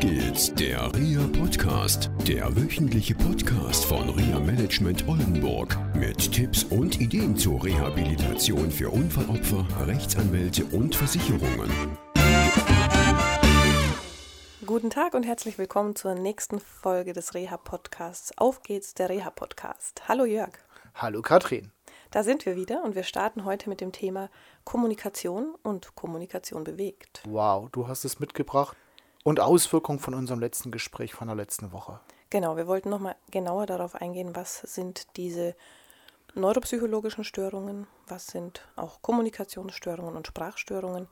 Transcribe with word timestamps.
geht's, 0.00 0.54
der 0.54 0.90
RIA 0.94 1.28
Podcast, 1.38 2.10
der 2.26 2.56
wöchentliche 2.56 3.14
Podcast 3.14 3.84
von 3.84 4.08
RIA 4.08 4.40
Management 4.40 5.06
Oldenburg 5.06 5.76
mit 5.94 6.32
Tipps 6.32 6.64
und 6.64 6.98
Ideen 6.98 7.36
zur 7.36 7.62
Rehabilitation 7.62 8.70
für 8.70 8.88
Unfallopfer, 8.88 9.66
Rechtsanwälte 9.86 10.64
und 10.64 10.96
Versicherungen. 10.96 11.70
Guten 14.64 14.88
Tag 14.88 15.12
und 15.12 15.24
herzlich 15.24 15.58
willkommen 15.58 15.94
zur 15.94 16.14
nächsten 16.14 16.60
Folge 16.60 17.12
des 17.12 17.34
Reha 17.34 17.58
Podcasts. 17.58 18.32
Auf 18.38 18.62
geht's, 18.62 18.94
der 18.94 19.10
Reha 19.10 19.28
Podcast. 19.28 20.08
Hallo 20.08 20.24
Jörg. 20.24 20.54
Hallo 20.94 21.20
Katrin. 21.20 21.72
Da 22.10 22.22
sind 22.22 22.46
wir 22.46 22.56
wieder 22.56 22.84
und 22.84 22.94
wir 22.94 23.02
starten 23.02 23.44
heute 23.44 23.68
mit 23.68 23.82
dem 23.82 23.92
Thema 23.92 24.30
Kommunikation 24.64 25.54
und 25.62 25.94
Kommunikation 25.94 26.64
bewegt. 26.64 27.22
Wow, 27.26 27.68
du 27.70 27.86
hast 27.86 28.06
es 28.06 28.18
mitgebracht 28.18 28.78
und 29.24 29.40
Auswirkungen 29.40 29.98
von 29.98 30.14
unserem 30.14 30.40
letzten 30.40 30.70
Gespräch 30.70 31.14
von 31.14 31.28
der 31.28 31.36
letzten 31.36 31.72
Woche. 31.72 32.00
Genau, 32.30 32.56
wir 32.56 32.66
wollten 32.66 32.90
nochmal 32.90 33.16
genauer 33.30 33.66
darauf 33.66 33.94
eingehen, 33.94 34.36
was 34.36 34.60
sind 34.60 35.16
diese 35.16 35.56
neuropsychologischen 36.34 37.24
Störungen, 37.24 37.86
was 38.06 38.28
sind 38.28 38.62
auch 38.76 39.02
Kommunikationsstörungen 39.02 40.16
und 40.16 40.26
Sprachstörungen, 40.26 41.08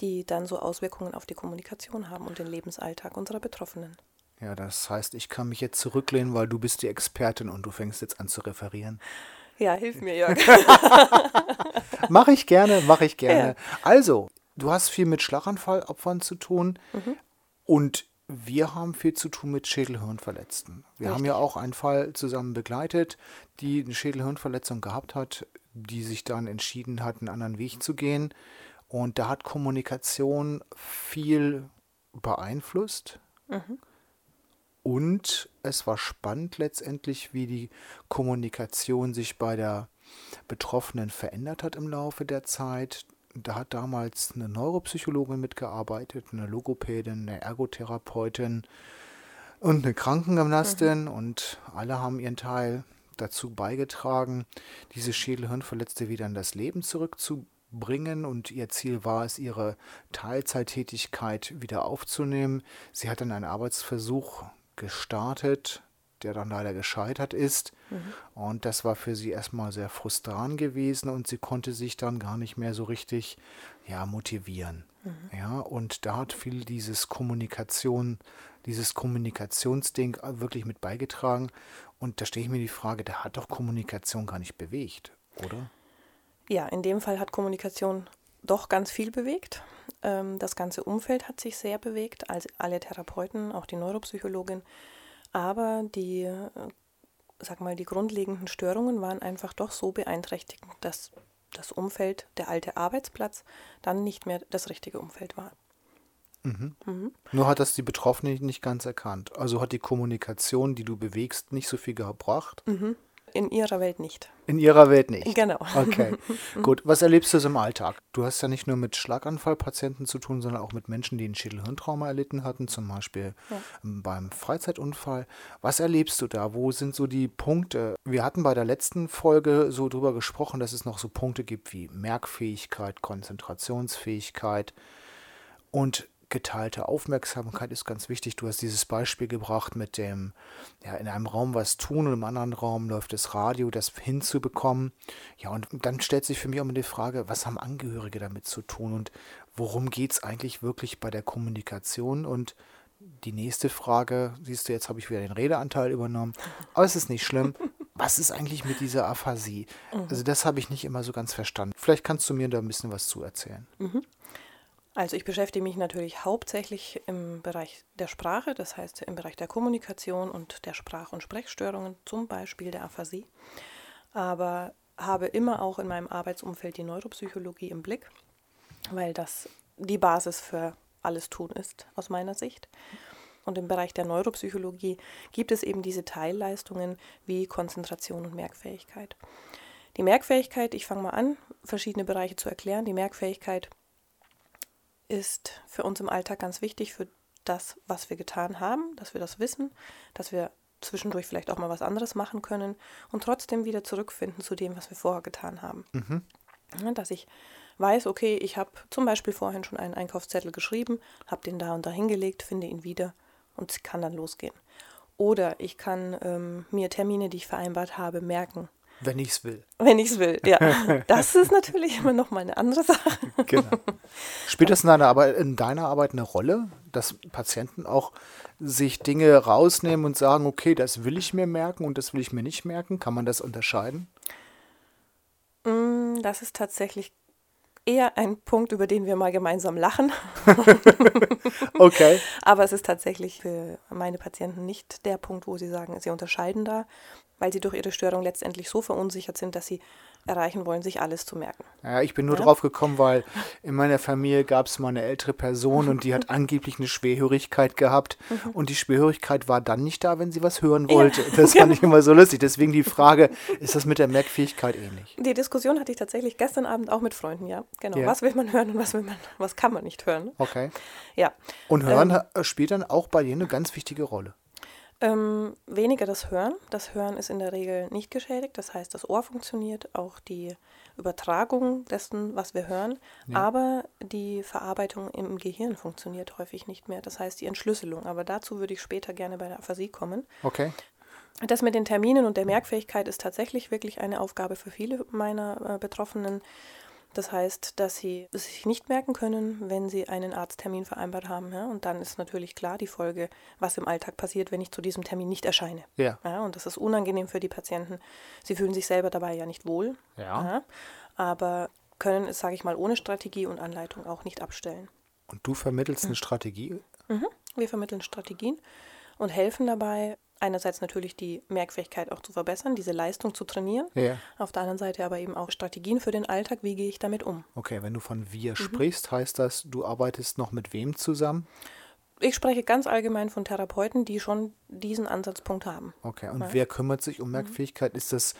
die 0.00 0.24
dann 0.24 0.46
so 0.46 0.58
Auswirkungen 0.58 1.14
auf 1.14 1.26
die 1.26 1.34
Kommunikation 1.34 2.10
haben 2.10 2.26
und 2.26 2.38
den 2.38 2.46
Lebensalltag 2.46 3.16
unserer 3.16 3.40
Betroffenen. 3.40 3.96
Ja, 4.40 4.54
das 4.54 4.88
heißt, 4.88 5.14
ich 5.14 5.28
kann 5.28 5.48
mich 5.48 5.60
jetzt 5.60 5.80
zurücklehnen, 5.80 6.34
weil 6.34 6.46
du 6.46 6.58
bist 6.58 6.82
die 6.82 6.88
Expertin 6.88 7.48
und 7.48 7.62
du 7.62 7.70
fängst 7.70 8.02
jetzt 8.02 8.20
an 8.20 8.28
zu 8.28 8.40
referieren. 8.40 9.00
Ja, 9.58 9.74
hilf 9.74 10.00
mir, 10.00 10.16
Jörg. 10.16 10.38
mache 12.08 12.32
ich 12.32 12.46
gerne, 12.46 12.80
mache 12.82 13.04
ich 13.04 13.16
gerne. 13.16 13.48
Ja. 13.48 13.78
Also, 13.82 14.28
du 14.56 14.70
hast 14.70 14.88
viel 14.88 15.06
mit 15.06 15.22
Schlaganfallopfern 15.22 16.20
zu 16.20 16.36
tun 16.36 16.78
mhm. 16.92 17.16
Und 17.68 18.06
wir 18.28 18.74
haben 18.74 18.94
viel 18.94 19.12
zu 19.12 19.28
tun 19.28 19.50
mit 19.50 19.66
Schädelhirnverletzten. 19.66 20.86
Wir 20.96 21.08
Richtig. 21.08 21.14
haben 21.14 21.24
ja 21.26 21.34
auch 21.34 21.58
einen 21.58 21.74
Fall 21.74 22.14
zusammen 22.14 22.54
begleitet, 22.54 23.18
die 23.60 23.84
eine 23.84 23.94
Schädelhirnverletzung 23.94 24.80
gehabt 24.80 25.14
hat, 25.14 25.46
die 25.74 26.02
sich 26.02 26.24
dann 26.24 26.46
entschieden 26.46 27.04
hat, 27.04 27.20
einen 27.20 27.28
anderen 27.28 27.58
Weg 27.58 27.82
zu 27.82 27.94
gehen. 27.94 28.32
Und 28.88 29.18
da 29.18 29.28
hat 29.28 29.44
Kommunikation 29.44 30.64
viel 30.74 31.68
beeinflusst. 32.12 33.20
Mhm. 33.48 33.78
Und 34.82 35.50
es 35.62 35.86
war 35.86 35.98
spannend 35.98 36.56
letztendlich, 36.56 37.34
wie 37.34 37.46
die 37.46 37.68
Kommunikation 38.08 39.12
sich 39.12 39.36
bei 39.36 39.56
der 39.56 39.90
Betroffenen 40.48 41.10
verändert 41.10 41.62
hat 41.62 41.76
im 41.76 41.86
Laufe 41.86 42.24
der 42.24 42.44
Zeit. 42.44 43.04
Da 43.42 43.54
hat 43.54 43.74
damals 43.74 44.32
eine 44.34 44.48
Neuropsychologin 44.48 45.40
mitgearbeitet, 45.40 46.26
eine 46.32 46.46
Logopädin, 46.46 47.28
eine 47.28 47.40
Ergotherapeutin 47.40 48.62
und 49.60 49.84
eine 49.84 49.94
Krankengymnastin 49.94 51.02
mhm. 51.02 51.08
und 51.08 51.58
alle 51.74 51.98
haben 51.98 52.20
ihren 52.20 52.36
Teil 52.36 52.84
dazu 53.16 53.50
beigetragen, 53.50 54.46
diese 54.94 55.12
Schädelhirnverletzte 55.12 56.08
wieder 56.08 56.26
in 56.26 56.34
das 56.34 56.54
Leben 56.54 56.82
zurückzubringen 56.82 58.24
und 58.24 58.50
ihr 58.50 58.68
Ziel 58.68 59.04
war 59.04 59.24
es, 59.24 59.38
ihre 59.38 59.76
Teilzeittätigkeit 60.12 61.54
wieder 61.60 61.84
aufzunehmen. 61.84 62.62
Sie 62.92 63.10
hat 63.10 63.20
dann 63.20 63.32
einen 63.32 63.44
Arbeitsversuch 63.44 64.44
gestartet, 64.76 65.82
der 66.24 66.34
dann 66.34 66.48
leider 66.48 66.74
gescheitert 66.74 67.34
ist. 67.34 67.72
Mhm. 67.90 68.14
Und 68.34 68.64
das 68.64 68.84
war 68.84 68.96
für 68.96 69.16
sie 69.16 69.30
erstmal 69.30 69.72
sehr 69.72 69.88
frustrant 69.88 70.58
gewesen 70.58 71.08
und 71.08 71.26
sie 71.26 71.38
konnte 71.38 71.72
sich 71.72 71.96
dann 71.96 72.18
gar 72.18 72.36
nicht 72.36 72.56
mehr 72.56 72.74
so 72.74 72.84
richtig 72.84 73.36
ja, 73.86 74.06
motivieren. 74.06 74.84
Mhm. 75.04 75.30
Ja, 75.36 75.60
und 75.60 76.06
da 76.06 76.16
hat 76.16 76.32
viel 76.32 76.64
dieses 76.64 77.08
Kommunikation, 77.08 78.18
dieses 78.66 78.94
Kommunikationsding 78.94 80.18
wirklich 80.22 80.64
mit 80.64 80.80
beigetragen. 80.80 81.50
Und 81.98 82.20
da 82.20 82.26
stelle 82.26 82.44
ich 82.44 82.50
mir 82.50 82.58
die 82.58 82.68
Frage, 82.68 83.04
da 83.04 83.24
hat 83.24 83.36
doch 83.36 83.48
Kommunikation 83.48 84.26
gar 84.26 84.38
nicht 84.38 84.56
bewegt, 84.56 85.12
oder? 85.44 85.70
Ja, 86.48 86.66
in 86.66 86.82
dem 86.82 87.00
Fall 87.00 87.18
hat 87.18 87.32
Kommunikation 87.32 88.06
doch 88.42 88.68
ganz 88.68 88.90
viel 88.90 89.10
bewegt. 89.10 89.62
Ähm, 90.02 90.38
das 90.38 90.56
ganze 90.56 90.84
Umfeld 90.84 91.28
hat 91.28 91.40
sich 91.40 91.56
sehr 91.56 91.78
bewegt, 91.78 92.30
also 92.30 92.48
alle 92.58 92.80
Therapeuten, 92.80 93.52
auch 93.52 93.66
die 93.66 93.76
Neuropsychologin. 93.76 94.62
Aber 95.38 95.84
die, 95.94 96.24
äh, 96.24 96.50
sag 97.38 97.60
mal, 97.60 97.76
die 97.76 97.84
grundlegenden 97.84 98.48
Störungen 98.48 99.00
waren 99.00 99.22
einfach 99.22 99.52
doch 99.52 99.70
so 99.70 99.92
beeinträchtigend, 99.92 100.72
dass 100.80 101.12
das 101.52 101.70
Umfeld, 101.70 102.26
der 102.38 102.48
alte 102.48 102.76
Arbeitsplatz, 102.76 103.44
dann 103.80 104.02
nicht 104.02 104.26
mehr 104.26 104.40
das 104.50 104.68
richtige 104.68 104.98
Umfeld 104.98 105.36
war. 105.36 105.52
Mhm. 106.42 106.74
Mhm. 106.84 107.12
Nur 107.30 107.46
hat 107.46 107.60
das 107.60 107.74
die 107.74 107.82
Betroffene 107.82 108.34
nicht 108.40 108.62
ganz 108.62 108.84
erkannt. 108.84 109.38
Also 109.38 109.60
hat 109.60 109.70
die 109.70 109.78
Kommunikation, 109.78 110.74
die 110.74 110.84
du 110.84 110.96
bewegst, 110.96 111.52
nicht 111.52 111.68
so 111.68 111.76
viel 111.76 111.94
gebracht. 111.94 112.64
Mhm. 112.66 112.96
In 113.32 113.48
ihrer 113.52 113.78
Welt 113.78 114.00
nicht. 114.00 114.32
In 114.48 114.58
ihrer 114.58 114.88
Welt 114.88 115.10
nicht. 115.10 115.34
Genau. 115.34 115.58
Okay. 115.76 116.16
Gut. 116.62 116.80
Was 116.84 117.02
erlebst 117.02 117.34
du 117.34 117.38
so 117.38 117.48
im 117.48 117.56
Alltag? 117.58 117.96
Du 118.12 118.24
hast 118.24 118.40
ja 118.40 118.48
nicht 118.48 118.66
nur 118.66 118.76
mit 118.76 118.96
Schlaganfallpatienten 118.96 120.06
zu 120.06 120.18
tun, 120.18 120.40
sondern 120.40 120.62
auch 120.62 120.72
mit 120.72 120.88
Menschen, 120.88 121.18
die 121.18 121.28
ein 121.28 121.34
Schädelhirntrauma 121.34 122.06
erlitten 122.06 122.44
hatten, 122.44 122.66
zum 122.66 122.88
Beispiel 122.88 123.34
ja. 123.50 123.60
beim 123.82 124.30
Freizeitunfall. 124.30 125.26
Was 125.60 125.80
erlebst 125.80 126.22
du 126.22 126.28
da? 126.28 126.54
Wo 126.54 126.72
sind 126.72 126.94
so 126.94 127.06
die 127.06 127.28
Punkte? 127.28 127.94
Wir 128.06 128.24
hatten 128.24 128.42
bei 128.42 128.54
der 128.54 128.64
letzten 128.64 129.08
Folge 129.08 129.70
so 129.70 129.90
drüber 129.90 130.14
gesprochen, 130.14 130.60
dass 130.60 130.72
es 130.72 130.86
noch 130.86 130.98
so 130.98 131.10
Punkte 131.10 131.44
gibt 131.44 131.74
wie 131.74 131.90
Merkfähigkeit, 131.92 133.02
Konzentrationsfähigkeit. 133.02 134.72
Und 135.70 136.08
geteilte 136.30 136.88
Aufmerksamkeit 136.88 137.72
ist 137.72 137.84
ganz 137.84 138.08
wichtig. 138.08 138.36
Du 138.36 138.46
hast 138.48 138.60
dieses 138.60 138.84
Beispiel 138.84 139.28
gebracht 139.28 139.76
mit 139.76 139.96
dem, 139.96 140.32
ja, 140.84 140.94
in 140.96 141.08
einem 141.08 141.26
Raum 141.26 141.54
was 141.54 141.76
tun 141.76 142.06
und 142.06 142.12
im 142.12 142.24
anderen 142.24 142.52
Raum 142.52 142.88
läuft 142.88 143.12
das 143.12 143.34
Radio, 143.34 143.70
das 143.70 143.92
hinzubekommen. 144.00 144.92
Ja, 145.38 145.50
und 145.50 145.68
dann 145.82 146.00
stellt 146.00 146.24
sich 146.24 146.38
für 146.38 146.48
mich 146.48 146.60
auch 146.60 146.64
immer 146.64 146.72
die 146.72 146.82
Frage, 146.82 147.28
was 147.28 147.46
haben 147.46 147.58
Angehörige 147.58 148.18
damit 148.18 148.46
zu 148.46 148.62
tun 148.62 148.92
und 148.92 149.10
worum 149.56 149.90
geht 149.90 150.12
es 150.12 150.22
eigentlich 150.22 150.62
wirklich 150.62 151.00
bei 151.00 151.10
der 151.10 151.22
Kommunikation? 151.22 152.26
Und 152.26 152.54
die 153.24 153.32
nächste 153.32 153.68
Frage, 153.68 154.34
siehst 154.42 154.68
du, 154.68 154.72
jetzt 154.72 154.88
habe 154.88 154.98
ich 154.98 155.10
wieder 155.10 155.20
den 155.20 155.32
Redeanteil 155.32 155.90
übernommen, 155.90 156.34
aber 156.74 156.84
es 156.84 156.96
ist 156.96 157.08
nicht 157.08 157.24
schlimm. 157.24 157.54
Was 157.94 158.18
ist 158.18 158.30
eigentlich 158.30 158.64
mit 158.64 158.80
dieser 158.80 159.08
Aphasie? 159.08 159.66
Mhm. 159.92 160.06
Also 160.08 160.22
das 160.22 160.44
habe 160.44 160.60
ich 160.60 160.70
nicht 160.70 160.84
immer 160.84 161.02
so 161.02 161.12
ganz 161.12 161.34
verstanden. 161.34 161.74
Vielleicht 161.76 162.04
kannst 162.04 162.28
du 162.30 162.34
mir 162.34 162.48
da 162.48 162.58
ein 162.58 162.66
bisschen 162.66 162.92
was 162.92 163.08
zu 163.08 163.22
erzählen. 163.22 163.66
Mhm. 163.78 164.02
Also 164.98 165.16
ich 165.16 165.24
beschäftige 165.24 165.62
mich 165.62 165.76
natürlich 165.76 166.24
hauptsächlich 166.24 167.00
im 167.06 167.40
Bereich 167.40 167.84
der 167.94 168.08
Sprache, 168.08 168.52
das 168.52 168.76
heißt 168.76 169.02
im 169.02 169.14
Bereich 169.14 169.36
der 169.36 169.46
Kommunikation 169.46 170.28
und 170.28 170.66
der 170.66 170.74
Sprach- 170.74 171.12
und 171.12 171.22
Sprechstörungen, 171.22 171.94
zum 172.04 172.26
Beispiel 172.26 172.72
der 172.72 172.82
Aphasie. 172.82 173.24
Aber 174.12 174.74
habe 174.96 175.26
immer 175.26 175.62
auch 175.62 175.78
in 175.78 175.86
meinem 175.86 176.08
Arbeitsumfeld 176.08 176.78
die 176.78 176.82
Neuropsychologie 176.82 177.70
im 177.70 177.80
Blick, 177.80 178.10
weil 178.90 179.12
das 179.12 179.48
die 179.76 179.98
Basis 179.98 180.40
für 180.40 180.76
alles 181.00 181.30
Tun 181.30 181.50
ist, 181.50 181.86
aus 181.94 182.08
meiner 182.08 182.34
Sicht. 182.34 182.68
Und 183.44 183.56
im 183.56 183.68
Bereich 183.68 183.94
der 183.94 184.04
Neuropsychologie 184.04 184.96
gibt 185.30 185.52
es 185.52 185.62
eben 185.62 185.82
diese 185.82 186.04
Teilleistungen 186.04 186.98
wie 187.24 187.46
Konzentration 187.46 188.26
und 188.26 188.34
Merkfähigkeit. 188.34 189.14
Die 189.96 190.02
Merkfähigkeit, 190.02 190.74
ich 190.74 190.86
fange 190.86 191.02
mal 191.02 191.10
an, 191.10 191.36
verschiedene 191.62 192.04
Bereiche 192.04 192.34
zu 192.34 192.48
erklären. 192.48 192.84
Die 192.84 192.92
Merkfähigkeit 192.92 193.70
ist 195.08 195.62
für 195.66 195.82
uns 195.82 196.00
im 196.00 196.08
Alltag 196.08 196.40
ganz 196.40 196.62
wichtig 196.62 196.94
für 196.94 197.08
das, 197.44 197.80
was 197.86 198.10
wir 198.10 198.16
getan 198.16 198.60
haben, 198.60 198.94
dass 198.96 199.14
wir 199.14 199.20
das 199.20 199.38
wissen, 199.38 199.72
dass 200.14 200.32
wir 200.32 200.50
zwischendurch 200.80 201.26
vielleicht 201.26 201.50
auch 201.50 201.58
mal 201.58 201.68
was 201.68 201.82
anderes 201.82 202.14
machen 202.14 202.42
können 202.42 202.76
und 203.10 203.22
trotzdem 203.22 203.64
wieder 203.64 203.82
zurückfinden 203.82 204.42
zu 204.42 204.54
dem, 204.54 204.76
was 204.76 204.90
wir 204.90 204.96
vorher 204.96 205.22
getan 205.22 205.62
haben. 205.62 205.84
Mhm. 205.92 206.22
Dass 206.94 207.10
ich 207.10 207.26
weiß, 207.78 208.06
okay, 208.06 208.36
ich 208.36 208.56
habe 208.56 208.70
zum 208.90 209.04
Beispiel 209.04 209.32
vorhin 209.32 209.64
schon 209.64 209.78
einen 209.78 209.94
Einkaufszettel 209.94 210.52
geschrieben, 210.52 211.00
habe 211.26 211.42
den 211.42 211.58
da 211.58 211.74
und 211.74 211.86
da 211.86 211.90
hingelegt, 211.90 212.42
finde 212.42 212.66
ihn 212.66 212.84
wieder 212.84 213.14
und 213.56 213.82
kann 213.82 214.02
dann 214.02 214.12
losgehen. 214.12 214.54
Oder 215.16 215.58
ich 215.58 215.78
kann 215.78 216.16
ähm, 216.22 216.66
mir 216.70 216.90
Termine, 216.90 217.28
die 217.28 217.38
ich 217.38 217.46
vereinbart 217.46 217.98
habe, 217.98 218.20
merken. 218.20 218.68
Wenn 219.00 219.18
ich 219.18 219.28
es 219.28 219.44
will. 219.44 219.64
Wenn 219.78 219.98
ich 219.98 220.10
es 220.10 220.18
will, 220.18 220.40
ja. 220.44 220.58
Das 221.06 221.34
ist 221.34 221.52
natürlich 221.52 221.98
immer 221.98 222.12
noch 222.12 222.30
mal 222.30 222.40
eine 222.40 222.56
andere 222.56 222.82
Sache. 222.82 223.10
Genau. 223.46 223.70
Spielt 224.46 224.70
das 224.70 224.82
in 224.82 224.88
deiner, 224.88 225.06
Arbeit, 225.06 225.36
in 225.36 225.56
deiner 225.56 225.86
Arbeit 225.86 226.12
eine 226.12 226.22
Rolle, 226.22 226.68
dass 226.90 227.14
Patienten 227.32 227.86
auch 227.86 228.12
sich 228.58 228.98
Dinge 228.98 229.36
rausnehmen 229.36 230.04
und 230.04 230.16
sagen, 230.16 230.46
okay, 230.46 230.74
das 230.74 231.04
will 231.04 231.16
ich 231.16 231.32
mir 231.32 231.46
merken 231.46 231.84
und 231.84 231.96
das 231.96 232.12
will 232.12 232.20
ich 232.20 232.32
mir 232.32 232.42
nicht 232.42 232.64
merken? 232.64 232.98
Kann 232.98 233.14
man 233.14 233.24
das 233.24 233.40
unterscheiden? 233.40 234.08
Mm, 235.64 236.20
das 236.22 236.42
ist 236.42 236.56
tatsächlich 236.56 237.12
eher 237.88 238.18
ein 238.18 238.36
Punkt, 238.42 238.72
über 238.72 238.86
den 238.86 239.06
wir 239.06 239.16
mal 239.16 239.32
gemeinsam 239.32 239.76
lachen. 239.76 240.12
okay. 241.78 242.20
Aber 242.42 242.62
es 242.62 242.72
ist 242.72 242.84
tatsächlich 242.84 243.40
für 243.40 243.78
meine 243.88 244.18
Patienten 244.18 244.66
nicht 244.66 245.06
der 245.06 245.16
Punkt, 245.16 245.46
wo 245.46 245.56
sie 245.56 245.68
sagen, 245.68 245.98
sie 245.98 246.10
unterscheiden 246.10 246.64
da. 246.66 246.86
weil 247.38 247.52
sie 247.52 247.60
durch 247.60 247.74
ihre 247.74 247.92
Störung 247.92 248.22
letztendlich 248.22 248.68
so 248.68 248.82
verunsichert 248.82 249.38
sind, 249.38 249.54
dass 249.54 249.66
sie 249.66 249.80
erreichen 250.28 250.66
wollen, 250.66 250.82
sich 250.82 251.00
alles 251.00 251.26
zu 251.26 251.36
merken. 251.36 251.64
Ja, 251.82 252.02
ich 252.02 252.14
bin 252.14 252.26
nur 252.26 252.36
Ja. 252.36 252.44
drauf 252.44 252.60
gekommen, 252.60 252.98
weil 252.98 253.24
in 253.62 253.74
meiner 253.74 253.98
Familie 253.98 254.44
gab 254.44 254.66
es 254.66 254.78
mal 254.78 254.88
eine 254.88 255.02
ältere 255.02 255.32
Person 255.32 255.88
und 255.88 256.04
die 256.04 256.14
hat 256.14 256.28
angeblich 256.30 256.78
eine 256.78 256.86
Schwerhörigkeit 256.88 257.76
gehabt 257.76 258.18
und 258.52 258.68
die 258.68 258.74
Schwerhörigkeit 258.74 259.48
war 259.48 259.60
dann 259.60 259.82
nicht 259.82 260.04
da, 260.04 260.18
wenn 260.18 260.30
sie 260.32 260.42
was 260.42 260.62
hören 260.62 260.88
wollte. 260.90 261.22
Das 261.36 261.54
fand 261.54 261.72
ich 261.72 261.82
immer 261.82 262.02
so 262.02 262.12
lustig. 262.12 262.40
Deswegen 262.40 262.72
die 262.72 262.82
Frage, 262.82 263.30
ist 263.60 263.74
das 263.74 263.84
mit 263.86 263.98
der 263.98 264.08
Merkfähigkeit 264.08 264.76
ähnlich? 264.76 265.16
Die 265.18 265.34
Diskussion 265.34 265.78
hatte 265.80 265.92
ich 265.92 265.98
tatsächlich 265.98 266.36
gestern 266.36 266.66
Abend 266.66 266.90
auch 266.90 267.00
mit 267.00 267.14
Freunden, 267.14 267.46
ja. 267.46 267.64
Genau. 267.80 267.98
Ja. 267.98 268.06
Was 268.06 268.22
will 268.22 268.32
man 268.34 268.52
hören 268.52 268.70
und 268.70 268.78
was 268.78 268.94
will 268.94 269.02
man, 269.02 269.16
was 269.38 269.56
kann 269.56 269.72
man 269.72 269.84
nicht 269.84 270.04
hören? 270.06 270.32
Okay. 270.38 270.70
Ja. 271.16 271.32
Und 271.68 271.84
Hören 271.84 272.10
äh, 272.10 272.44
spielt 272.44 272.70
dann 272.70 272.82
auch 272.82 273.08
bei 273.08 273.22
dir 273.22 273.32
eine 273.32 273.46
ganz 273.46 273.74
wichtige 273.76 274.02
Rolle. 274.02 274.34
Ähm, 275.00 275.56
weniger 275.66 276.06
das 276.06 276.30
Hören. 276.30 276.54
Das 276.70 276.94
Hören 276.94 277.16
ist 277.16 277.30
in 277.30 277.38
der 277.38 277.52
Regel 277.52 277.88
nicht 277.90 278.10
geschädigt. 278.10 278.58
Das 278.58 278.74
heißt, 278.74 278.92
das 278.94 279.08
Ohr 279.08 279.22
funktioniert, 279.22 279.94
auch 279.94 280.18
die 280.18 280.56
Übertragung 280.96 281.84
dessen, 281.84 282.34
was 282.34 282.54
wir 282.54 282.66
hören. 282.66 282.98
Aber 283.32 283.84
die 284.02 284.42
Verarbeitung 284.42 285.10
im 285.10 285.38
Gehirn 285.38 285.76
funktioniert 285.76 286.38
häufig 286.38 286.66
nicht 286.66 286.88
mehr. 286.88 287.00
Das 287.00 287.20
heißt, 287.20 287.40
die 287.40 287.46
Entschlüsselung. 287.46 288.06
Aber 288.06 288.24
dazu 288.24 288.58
würde 288.58 288.74
ich 288.74 288.82
später 288.82 289.12
gerne 289.12 289.38
bei 289.38 289.46
der 289.46 289.58
Aphasie 289.58 289.88
kommen. 289.88 290.26
Okay. 290.42 290.72
Das 291.46 291.62
mit 291.62 291.76
den 291.76 291.84
Terminen 291.84 292.26
und 292.26 292.36
der 292.36 292.46
Merkfähigkeit 292.46 293.06
ist 293.06 293.20
tatsächlich 293.20 293.70
wirklich 293.70 294.00
eine 294.00 294.20
Aufgabe 294.20 294.56
für 294.56 294.72
viele 294.72 295.06
meiner 295.10 295.74
äh, 295.74 295.78
Betroffenen. 295.78 296.42
Das 297.14 297.32
heißt, 297.32 297.80
dass 297.80 297.96
sie 297.96 298.28
es 298.32 298.44
sich 298.44 298.66
nicht 298.66 298.88
merken 298.88 299.12
können, 299.12 299.68
wenn 299.68 299.88
sie 299.88 300.08
einen 300.08 300.34
Arzttermin 300.34 300.84
vereinbart 300.84 301.28
haben. 301.28 301.52
Ja? 301.52 301.66
Und 301.66 301.84
dann 301.84 302.00
ist 302.00 302.18
natürlich 302.18 302.54
klar 302.54 302.78
die 302.78 302.86
Folge, 302.86 303.28
was 303.58 303.78
im 303.78 303.88
Alltag 303.88 304.16
passiert, 304.16 304.52
wenn 304.52 304.60
ich 304.60 304.70
zu 304.70 304.82
diesem 304.82 305.04
Termin 305.04 305.28
nicht 305.28 305.44
erscheine. 305.44 305.84
Ja. 305.96 306.18
Ja, 306.22 306.42
und 306.44 306.54
das 306.54 306.66
ist 306.66 306.76
unangenehm 306.76 307.28
für 307.28 307.40
die 307.40 307.48
Patienten. 307.48 307.98
Sie 308.44 308.54
fühlen 308.54 308.74
sich 308.74 308.86
selber 308.86 309.10
dabei 309.10 309.34
ja 309.34 309.46
nicht 309.46 309.66
wohl. 309.66 309.96
Ja. 310.16 310.62
aber 311.16 311.70
können 311.98 312.28
es, 312.28 312.38
sage 312.38 312.54
ich 312.54 312.64
mal, 312.64 312.76
ohne 312.76 312.96
Strategie 312.96 313.46
und 313.46 313.58
Anleitung 313.58 314.06
auch 314.06 314.24
nicht 314.24 314.40
abstellen. 314.42 314.88
Und 315.26 315.40
du 315.42 315.54
vermittelst 315.54 316.06
eine 316.06 316.14
Strategie. 316.14 316.80
Mhm. 317.08 317.26
Wir 317.56 317.68
vermitteln 317.68 318.02
Strategien 318.02 318.58
und 319.18 319.30
helfen 319.30 319.66
dabei, 319.66 320.16
einerseits 320.40 320.80
natürlich 320.80 321.16
die 321.16 321.42
Merkfähigkeit 321.48 322.12
auch 322.12 322.20
zu 322.20 322.32
verbessern, 322.32 322.74
diese 322.76 322.92
Leistung 322.92 323.34
zu 323.34 323.44
trainieren. 323.44 323.86
Ja. 323.94 324.16
Auf 324.38 324.52
der 324.52 324.62
anderen 324.62 324.78
Seite 324.78 325.04
aber 325.04 325.18
eben 325.18 325.36
auch 325.36 325.50
Strategien 325.50 326.00
für 326.00 326.10
den 326.10 326.26
Alltag, 326.26 326.58
wie 326.62 326.74
gehe 326.74 326.88
ich 326.88 326.98
damit 326.98 327.22
um. 327.22 327.44
Okay, 327.54 327.82
wenn 327.82 327.94
du 327.94 328.00
von 328.00 328.20
Mhm. 328.20 328.32
wir 328.32 328.56
sprichst, 328.56 329.10
heißt 329.10 329.38
das, 329.38 329.62
du 329.66 329.84
arbeitest 329.84 330.38
noch 330.38 330.52
mit 330.52 330.72
wem 330.72 330.96
zusammen? 330.96 331.46
Ich 332.20 332.34
spreche 332.34 332.64
ganz 332.64 332.86
allgemein 332.88 333.30
von 333.30 333.44
Therapeuten, 333.44 334.04
die 334.04 334.18
schon 334.18 334.52
diesen 334.68 335.06
Ansatzpunkt 335.06 335.66
haben. 335.66 335.94
Okay, 336.02 336.28
und 336.30 336.40
Ja. 336.40 336.48
wer 336.52 336.66
kümmert 336.66 337.00
sich 337.02 337.18
Mhm. 337.18 337.24
um 337.24 337.30
Merkfähigkeit? 337.30 337.94
Ist 337.96 338.12
das 338.12 338.34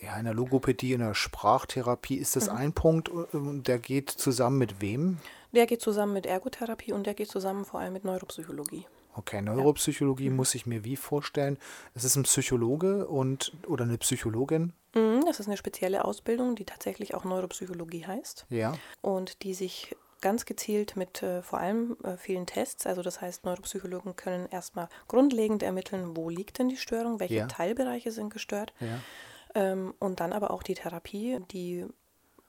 ja, 0.00 0.16
in 0.18 0.24
der 0.24 0.34
Logopädie, 0.34 0.94
in 0.94 1.00
der 1.00 1.14
Sprachtherapie, 1.14 2.16
ist 2.16 2.34
Mhm. 2.34 2.40
das 2.40 2.48
ein 2.48 2.72
Punkt 2.72 3.08
und 3.08 3.68
der 3.68 3.78
geht 3.78 4.10
zusammen 4.10 4.58
mit 4.58 4.80
wem? 4.80 5.18
Der 5.52 5.66
geht 5.66 5.82
zusammen 5.82 6.14
mit 6.14 6.24
Ergotherapie 6.26 6.92
und 6.92 7.06
der 7.06 7.12
geht 7.14 7.28
zusammen 7.28 7.64
vor 7.66 7.80
allem 7.80 7.92
mit 7.92 8.04
Neuropsychologie. 8.04 8.86
Okay, 9.14 9.42
Neuropsychologie 9.42 10.30
Mhm. 10.30 10.36
muss 10.36 10.54
ich 10.54 10.66
mir 10.66 10.84
wie 10.84 10.96
vorstellen? 10.96 11.58
Es 11.94 12.04
ist 12.04 12.16
ein 12.16 12.22
Psychologe 12.22 13.06
und 13.06 13.52
oder 13.66 13.84
eine 13.84 13.98
Psychologin? 13.98 14.72
Mhm, 14.94 15.24
Das 15.26 15.40
ist 15.40 15.46
eine 15.46 15.56
spezielle 15.56 16.04
Ausbildung, 16.04 16.54
die 16.56 16.64
tatsächlich 16.64 17.14
auch 17.14 17.24
Neuropsychologie 17.24 18.06
heißt 18.06 18.46
Ja. 18.50 18.74
und 19.00 19.42
die 19.42 19.54
sich 19.54 19.96
ganz 20.20 20.44
gezielt 20.44 20.94
mit 20.96 21.22
äh, 21.22 21.42
vor 21.42 21.58
allem 21.58 21.96
äh, 22.04 22.16
vielen 22.16 22.46
Tests, 22.46 22.86
also 22.86 23.02
das 23.02 23.20
heißt, 23.20 23.44
Neuropsychologen 23.44 24.14
können 24.16 24.46
erstmal 24.50 24.88
grundlegend 25.08 25.62
ermitteln, 25.64 26.16
wo 26.16 26.28
liegt 26.30 26.58
denn 26.58 26.68
die 26.68 26.76
Störung, 26.76 27.18
welche 27.20 27.34
Ja. 27.34 27.46
Teilbereiche 27.48 28.12
sind 28.12 28.30
gestört 28.32 28.72
Ja. 28.80 29.00
ähm, 29.54 29.94
und 29.98 30.20
dann 30.20 30.32
aber 30.32 30.50
auch 30.52 30.62
die 30.62 30.74
Therapie, 30.74 31.38
die 31.50 31.86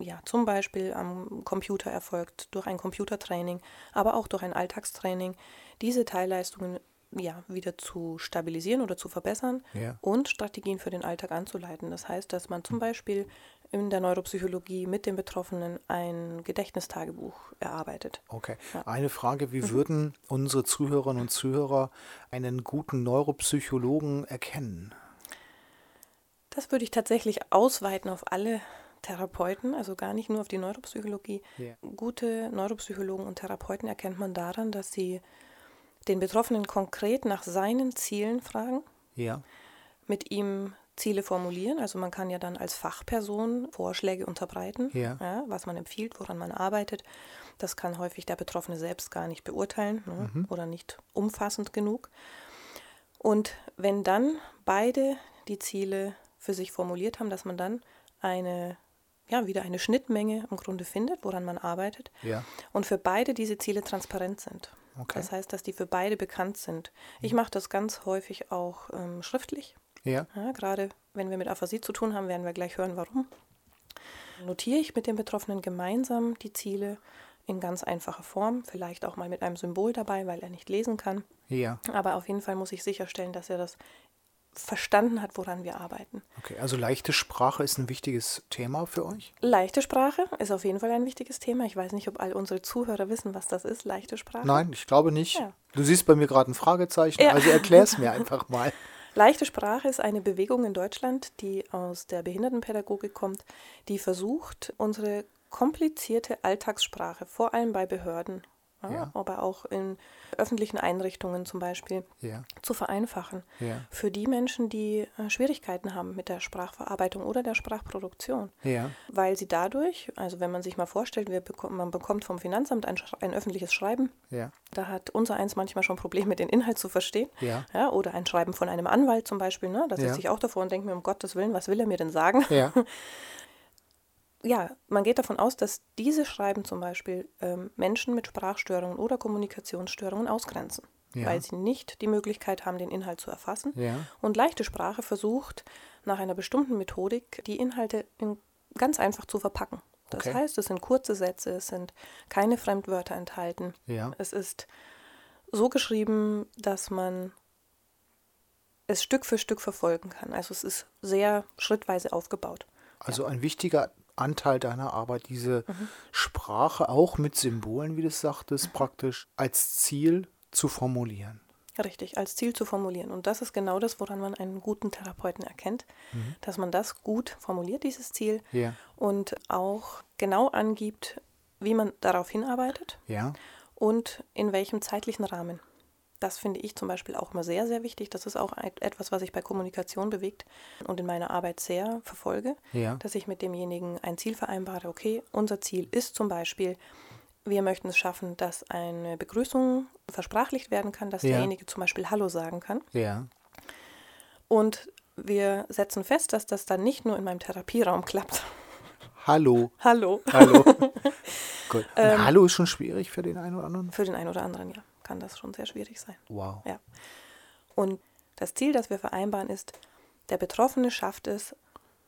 ja 0.04 0.20
zum 0.26 0.46
Beispiel 0.46 0.94
am 0.94 1.44
Computer 1.44 1.92
erfolgt, 1.92 2.48
durch 2.52 2.68
ein 2.68 2.78
Computertraining, 2.78 3.62
aber 3.92 4.16
auch 4.16 4.28
durch 4.28 4.44
ein 4.44 4.54
Alltagstraining, 4.54 5.36
diese 5.82 6.06
Teilleistungen 6.06 6.80
ja, 7.20 7.44
wieder 7.48 7.78
zu 7.78 8.18
stabilisieren 8.18 8.82
oder 8.82 8.98
zu 8.98 9.08
verbessern 9.08 9.64
Ja. 9.74 9.98
und 10.02 10.30
Strategien 10.30 10.80
für 10.80 10.90
den 10.90 11.04
Alltag 11.04 11.32
anzuleiten. 11.32 11.92
Das 11.92 12.08
heißt, 12.08 12.34
dass 12.34 12.50
man 12.50 12.64
zum 12.64 12.80
Beispiel 12.80 13.28
in 13.72 13.90
der 13.90 14.00
Neuropsychologie 14.00 14.88
mit 14.88 15.06
den 15.06 15.16
Betroffenen 15.16 15.80
ein 15.88 16.44
Gedächtnistagebuch 16.44 17.36
erarbeitet. 17.60 18.22
Okay. 18.28 18.58
Ja. 18.74 18.82
Mhm. 18.82 18.88
Eine 18.88 19.10
Frage, 19.10 19.52
wie 19.52 19.70
würden 19.70 20.14
unsere 20.28 20.64
Zuhörerinnen 20.64 21.22
und 21.22 21.30
Zuhörer 21.30 21.92
einen 22.32 22.64
guten 22.64 23.04
Neuropsychologen 23.04 24.26
erkennen? 24.26 24.94
Das 26.50 26.72
würde 26.72 26.84
ich 26.84 26.92
tatsächlich 26.92 27.40
ausweiten 27.52 28.12
auf 28.12 28.32
alle 28.32 28.62
Therapeuten, 29.04 29.76
also 29.76 29.96
gar 29.96 30.14
nicht 30.14 30.30
nur 30.30 30.42
auf 30.42 30.48
die 30.48 30.58
Neuropsychologie. 30.58 31.44
Ja. 31.60 31.76
Gute 31.96 32.50
Neuropsychologen 32.52 33.28
und 33.28 33.36
Therapeuten 33.36 33.88
erkennt 33.88 34.18
man 34.18 34.34
daran, 34.34 34.72
dass 34.72 34.92
sie 34.92 35.22
den 36.08 36.20
Betroffenen 36.20 36.66
konkret 36.66 37.24
nach 37.26 37.44
seinen 37.44 37.96
Zielen 37.96 38.42
fragen, 38.42 38.82
Ja. 39.16 39.42
mit 40.08 40.32
ihm 40.32 40.74
Ziele 40.96 41.24
formulieren. 41.24 41.80
Also 41.80 41.98
man 41.98 42.12
kann 42.12 42.30
ja 42.30 42.38
dann 42.40 42.56
als 42.58 42.76
Fachperson 42.76 43.68
Vorschläge 43.72 44.26
unterbreiten, 44.26 44.90
Ja. 44.94 45.44
was 45.48 45.66
man 45.66 45.76
empfiehlt, 45.78 46.20
woran 46.20 46.38
man 46.38 46.52
arbeitet. 46.52 47.04
Das 47.58 47.76
kann 47.76 47.98
häufig 47.98 48.26
der 48.26 48.36
Betroffene 48.36 48.78
selbst 48.78 49.10
gar 49.12 49.28
nicht 49.28 49.44
beurteilen 49.44 50.04
ne, 50.06 50.46
oder 50.50 50.66
nicht 50.66 50.98
umfassend 51.14 51.74
genug. 51.74 52.10
Und 53.18 53.56
wenn 53.78 54.04
dann 54.04 54.38
beide 54.66 55.16
die 55.48 55.58
Ziele 55.60 56.16
für 56.38 56.54
sich 56.54 56.72
formuliert 56.72 57.20
haben, 57.20 57.30
dass 57.30 57.46
man 57.46 57.58
dann 57.58 57.82
eine, 58.22 58.78
ja, 59.33 59.47
wieder 59.47 59.63
eine 59.63 59.80
Schnittmenge 59.80 60.47
im 60.51 60.57
Grunde 60.57 60.85
findet, 60.85 61.24
woran 61.24 61.44
man 61.44 61.57
arbeitet 61.57 62.12
Ja. 62.21 62.44
und 62.71 62.85
für 62.85 63.00
beide 63.00 63.33
diese 63.33 63.57
Ziele 63.57 63.81
transparent 63.81 64.39
sind. 64.39 64.71
Okay. 65.00 65.13
Das 65.15 65.31
heißt, 65.31 65.51
dass 65.51 65.63
die 65.63 65.74
für 65.74 65.88
beide 65.88 66.18
bekannt 66.18 66.56
sind. 66.57 66.91
Ich 67.19 67.33
mache 67.33 67.50
das 67.50 67.69
ganz 67.69 68.06
häufig 68.06 68.51
auch 68.51 68.91
ähm, 68.94 69.24
schriftlich. 69.24 69.75
Ja. 70.03 70.27
Ja, 70.35 70.51
gerade 70.51 70.89
wenn 71.15 71.31
wir 71.31 71.38
mit 71.39 71.47
Aphasie 71.47 71.81
zu 71.81 71.94
tun 71.94 72.13
haben, 72.13 72.27
werden 72.27 72.45
wir 72.45 72.53
gleich 72.53 72.77
hören, 72.77 72.95
warum. 72.95 73.27
Notiere 74.45 74.80
ich 74.80 74.94
mit 74.95 75.07
den 75.07 75.15
Betroffenen 75.15 75.62
gemeinsam 75.63 76.38
die 76.38 76.53
Ziele 76.53 76.97
in 77.47 77.59
ganz 77.59 77.83
einfacher 77.83 78.24
Form, 78.24 78.63
vielleicht 78.65 79.03
auch 79.03 79.15
mal 79.15 79.30
mit 79.30 79.41
einem 79.41 79.56
Symbol 79.56 79.94
dabei, 79.94 80.27
weil 80.27 80.41
er 80.41 80.50
nicht 80.50 80.69
lesen 80.69 80.95
kann. 80.95 81.24
Ja. 81.47 81.80
Aber 81.91 82.15
auf 82.15 82.27
jeden 82.27 82.41
Fall 82.41 82.56
muss 82.56 82.71
ich 82.71 82.83
sicherstellen, 82.83 83.33
dass 83.33 83.50
er 83.50 83.57
das 83.57 83.77
verstanden 84.56 85.22
hat, 85.22 85.32
woran 85.38 85.64
wir 85.64 85.80
arbeiten. 85.80 86.22
Okay, 86.40 86.58
also 86.60 86.78
leichte 86.78 87.14
Sprache 87.14 87.64
ist 87.64 87.78
ein 87.78 87.90
wichtiges 87.90 88.44
Thema 88.50 88.86
für 88.86 89.06
euch? 89.06 89.34
Leichte 89.42 89.82
Sprache 89.82 90.24
ist 90.40 90.52
auf 90.52 90.64
jeden 90.66 90.80
Fall 90.80 90.92
ein 90.92 91.06
wichtiges 91.06 91.40
Thema. 91.40 91.66
Ich 91.66 91.76
weiß 91.76 91.92
nicht, 91.94 92.08
ob 92.08 92.20
all 92.20 92.34
unsere 92.34 92.62
Zuhörer 92.62 93.10
wissen, 93.10 93.34
was 93.34 93.48
das 93.48 93.66
ist, 93.66 93.86
leichte 93.86 94.18
Sprache. 94.18 94.46
Nein, 94.48 94.70
ich 94.74 94.88
glaube 94.88 95.12
nicht. 95.12 95.40
Ja. 95.40 95.54
Du 95.74 95.84
siehst 95.84 96.06
bei 96.06 96.16
mir 96.16 96.28
gerade 96.28 96.52
ein 96.52 96.56
Fragezeichen, 96.56 97.22
Ja. 97.22 97.31
also 97.31 97.50
erklär 97.50 97.83
es 97.83 97.98
mir 97.98 98.12
einfach 98.14 98.50
mal. 98.50 98.72
Leichte 99.16 99.45
Sprache 99.45 99.88
ist 99.88 100.00
eine 100.02 100.22
Bewegung 100.22 100.66
in 100.66 100.74
Deutschland, 100.74 101.40
die 101.42 101.64
aus 101.72 102.07
der 102.07 102.24
Behindertenpädagogik 102.24 103.14
kommt, 103.14 103.45
die 103.88 104.00
versucht, 104.00 104.74
unsere 104.78 105.26
komplizierte 105.52 106.44
Alltagssprache, 106.44 107.28
vor 107.28 107.54
allem 107.54 107.74
bei 107.74 107.86
Behörden, 107.86 108.42
ja, 108.83 108.92
Ja. 108.95 109.11
aber 109.13 109.42
auch 109.44 109.66
in 109.66 109.97
öffentlichen 110.37 110.78
Einrichtungen 110.78 111.45
zum 111.45 111.59
Beispiel, 111.59 112.04
Ja. 112.21 112.44
zu 112.61 112.73
vereinfachen. 112.73 113.44
Ja. 113.59 113.81
Für 113.90 114.09
die 114.11 114.28
Menschen, 114.28 114.69
die 114.69 115.07
äh, 115.18 115.30
Schwierigkeiten 115.30 115.94
haben 115.95 116.16
mit 116.16 116.30
der 116.30 116.40
Sprachverarbeitung 116.40 117.23
oder 117.23 117.44
der 117.44 117.56
Sprachproduktion. 117.56 118.52
Ja. 118.63 118.90
Weil 119.09 119.37
sie 119.37 119.47
dadurch, 119.47 120.11
also 120.16 120.40
wenn 120.40 120.52
man 120.52 120.61
sich 120.63 120.78
mal 120.78 120.85
vorstellt, 120.85 121.30
wir 121.30 121.42
bekommen, 121.42 121.78
man 121.78 121.92
bekommt 121.92 122.25
vom 122.25 122.40
Finanzamt 122.40 122.85
ein, 122.87 122.95
ein 123.21 123.33
öffentliches 123.33 123.73
Schreiben, 123.73 124.11
Ja. 124.30 124.52
da 124.71 124.87
hat 124.87 125.09
unser 125.11 125.35
eins 125.35 125.56
manchmal 125.56 125.83
schon 125.83 125.95
Probleme, 125.97 126.35
den 126.35 126.49
Inhalt 126.49 126.78
zu 126.80 126.90
verstehen. 126.90 127.30
Ja. 127.42 127.66
Ja, 127.73 127.90
oder 127.92 128.13
ein 128.13 128.25
Schreiben 128.25 128.54
von 128.54 128.69
einem 128.69 128.87
Anwalt 128.87 129.28
zum 129.28 129.37
Beispiel. 129.37 129.69
Ne? 129.69 129.85
Da 129.90 129.95
Ja. 129.95 130.07
sitze 130.07 130.19
ich 130.19 130.30
auch 130.30 130.40
davor 130.40 130.63
und 130.63 130.71
denke 130.71 130.87
mir, 130.87 130.94
um 130.94 131.04
Gottes 131.04 131.35
Willen, 131.35 131.54
was 131.54 131.68
will 131.68 131.80
er 131.80 131.87
mir 131.87 131.97
denn 131.97 132.09
sagen? 132.09 132.44
Ja. 134.44 134.71
Man 134.88 135.04
geht 135.04 135.19
davon 135.19 135.40
aus, 135.40 135.56
dass 135.56 135.81
diese 135.97 136.26
Schreiben 136.26 136.66
zum 136.66 136.80
Beispiel 136.80 137.30
ähm, 137.42 137.71
Menschen 137.76 138.14
mit 138.14 138.28
Sprachstörungen 138.28 138.97
oder 138.97 139.18
Kommunikationsstörungen 139.18 140.28
ausgrenzen, 140.28 140.85
Ja. 141.16 141.28
weil 141.28 141.42
sie 141.42 141.56
nicht 141.56 142.02
die 142.02 142.07
Möglichkeit 142.07 142.66
haben, 142.66 142.78
den 142.78 142.92
Inhalt 142.92 143.21
zu 143.21 143.31
erfassen. 143.31 143.73
Ja. 143.76 143.95
Und 144.21 144.35
leichte 144.38 144.64
Sprache 144.64 145.02
versucht, 145.02 145.64
nach 146.06 146.19
einer 146.19 146.35
bestimmten 146.35 146.78
Methodik 146.78 147.42
die 147.45 147.57
Inhalte 147.57 148.06
in, 148.18 148.38
ganz 148.78 149.00
einfach 149.00 149.26
zu 149.26 149.40
verpacken. 149.40 149.81
Das 150.09 150.28
Okay. 150.28 150.33
heißt, 150.35 150.57
es 150.57 150.66
sind 150.66 150.81
kurze 150.81 151.16
Sätze, 151.16 151.52
es 151.56 151.68
sind 151.68 151.94
keine 152.30 152.57
Fremdwörter 152.57 153.16
enthalten. 153.16 153.73
Ja. 153.88 154.12
Es 154.18 154.33
ist 154.33 154.68
so 155.52 155.69
geschrieben, 155.69 156.47
dass 156.57 156.90
man 156.90 157.31
es 158.88 159.02
Stück 159.02 159.26
für 159.26 159.38
Stück 159.38 159.62
verfolgen 159.62 160.09
kann. 160.09 160.33
Also 160.33 160.52
es 160.52 160.64
ist 160.64 160.88
sehr 161.02 161.45
schrittweise 161.57 162.12
aufgebaut. 162.12 162.66
Also 163.00 163.26
ein 163.26 163.42
wichtiger 163.42 163.92
Anteil 164.16 164.60
deiner 164.60 164.94
Arbeit, 164.94 165.30
diese 165.30 165.64
Mhm. 165.68 165.88
Sprache 166.12 166.90
auch 166.90 167.18
mit 167.18 167.36
Symbolen, 167.36 167.98
wie 167.98 168.02
du 168.02 168.08
es 168.08 168.22
sagtest, 168.22 168.74
praktisch 168.74 169.28
als 169.36 169.78
Ziel 169.78 170.28
zu 170.52 170.68
formulieren. 170.68 171.42
Richtig, 171.84 172.18
als 172.20 172.36
Ziel 172.36 172.54
zu 172.54 172.66
formulieren. 172.66 173.10
Und 173.10 173.26
das 173.26 173.42
ist 173.42 173.52
genau 173.52 173.80
das, 173.80 174.00
woran 174.00 174.20
man 174.20 174.36
einen 174.36 174.62
guten 174.62 174.92
Therapeuten 174.92 175.44
erkennt, 175.44 175.86
mhm. 176.12 176.36
dass 176.42 176.60
man 176.60 176.70
das 176.70 177.02
gut 177.02 177.36
formuliert, 177.40 177.84
dieses 177.84 178.12
Ziel, 178.12 178.42
ja. 178.52 178.76
und 178.96 179.36
auch 179.50 180.04
genau 180.18 180.50
angibt, 180.50 181.20
wie 181.60 181.74
man 181.74 181.92
darauf 182.00 182.30
hinarbeitet 182.30 183.00
ja. 183.08 183.34
und 183.74 184.24
in 184.36 184.52
welchem 184.52 184.82
zeitlichen 184.82 185.26
Rahmen. 185.26 185.60
Das 186.23 186.37
finde 186.37 186.61
ich 186.61 186.77
zum 186.77 186.87
Beispiel 186.87 187.15
auch 187.15 187.33
immer 187.33 187.44
sehr, 187.44 187.68
sehr 187.68 187.83
wichtig. 187.83 188.09
Das 188.09 188.25
ist 188.25 188.37
auch 188.37 188.53
etwas, 188.80 189.11
was 189.11 189.19
sich 189.19 189.33
bei 189.33 189.42
Kommunikation 189.42 190.09
bewegt 190.09 190.45
und 190.87 190.97
in 190.97 191.06
meiner 191.06 191.31
Arbeit 191.31 191.59
sehr 191.59 191.99
verfolge, 192.06 192.56
ja. 192.71 192.95
dass 192.95 193.13
ich 193.13 193.27
mit 193.27 193.42
demjenigen 193.42 193.99
ein 194.01 194.18
Ziel 194.18 194.33
vereinbare. 194.33 194.87
Okay, 194.87 195.21
unser 195.33 195.59
Ziel 195.59 195.85
ist 195.92 196.15
zum 196.15 196.30
Beispiel, 196.30 196.77
wir 197.44 197.61
möchten 197.61 197.89
es 197.89 197.97
schaffen, 197.97 198.37
dass 198.37 198.63
eine 198.69 199.18
Begrüßung 199.18 199.87
versprachlicht 200.09 200.71
werden 200.71 200.94
kann, 200.94 201.09
dass 201.09 201.23
ja. 201.23 201.31
derjenige 201.31 201.65
zum 201.65 201.81
Beispiel 201.81 202.09
Hallo 202.09 202.30
sagen 202.30 202.61
kann. 202.61 202.80
Ja. 202.94 203.27
Und 204.47 204.89
wir 205.18 205.65
setzen 205.68 206.06
fest, 206.06 206.31
dass 206.31 206.45
das 206.45 206.65
dann 206.65 206.85
nicht 206.85 207.03
nur 207.03 207.18
in 207.18 207.25
meinem 207.25 207.39
Therapieraum 207.39 208.06
klappt. 208.06 208.45
Hallo. 209.27 209.71
Hallo. 209.80 210.21
Hallo. 210.31 210.63
Gut. 211.68 211.85
Ähm, 211.97 212.23
Hallo 212.23 212.45
ist 212.45 212.53
schon 212.53 212.68
schwierig 212.68 213.11
für 213.11 213.23
den 213.23 213.37
einen 213.37 213.57
oder 213.57 213.65
anderen? 213.65 213.92
Für 213.92 214.06
den 214.06 214.15
einen 214.15 214.30
oder 214.30 214.44
anderen, 214.44 214.69
ja 214.69 214.83
kann 215.04 215.19
das 215.19 215.38
schon 215.38 215.54
sehr 215.54 215.66
schwierig 215.66 216.00
sein. 216.00 216.16
Wow. 216.30 216.64
Ja. 216.66 216.80
Und 217.76 218.00
das 218.36 218.54
Ziel, 218.54 218.74
das 218.74 218.90
wir 218.90 219.00
vereinbaren, 219.00 219.50
ist, 219.50 219.74
der 220.30 220.38
Betroffene 220.38 220.92
schafft 220.92 221.28
es, 221.28 221.56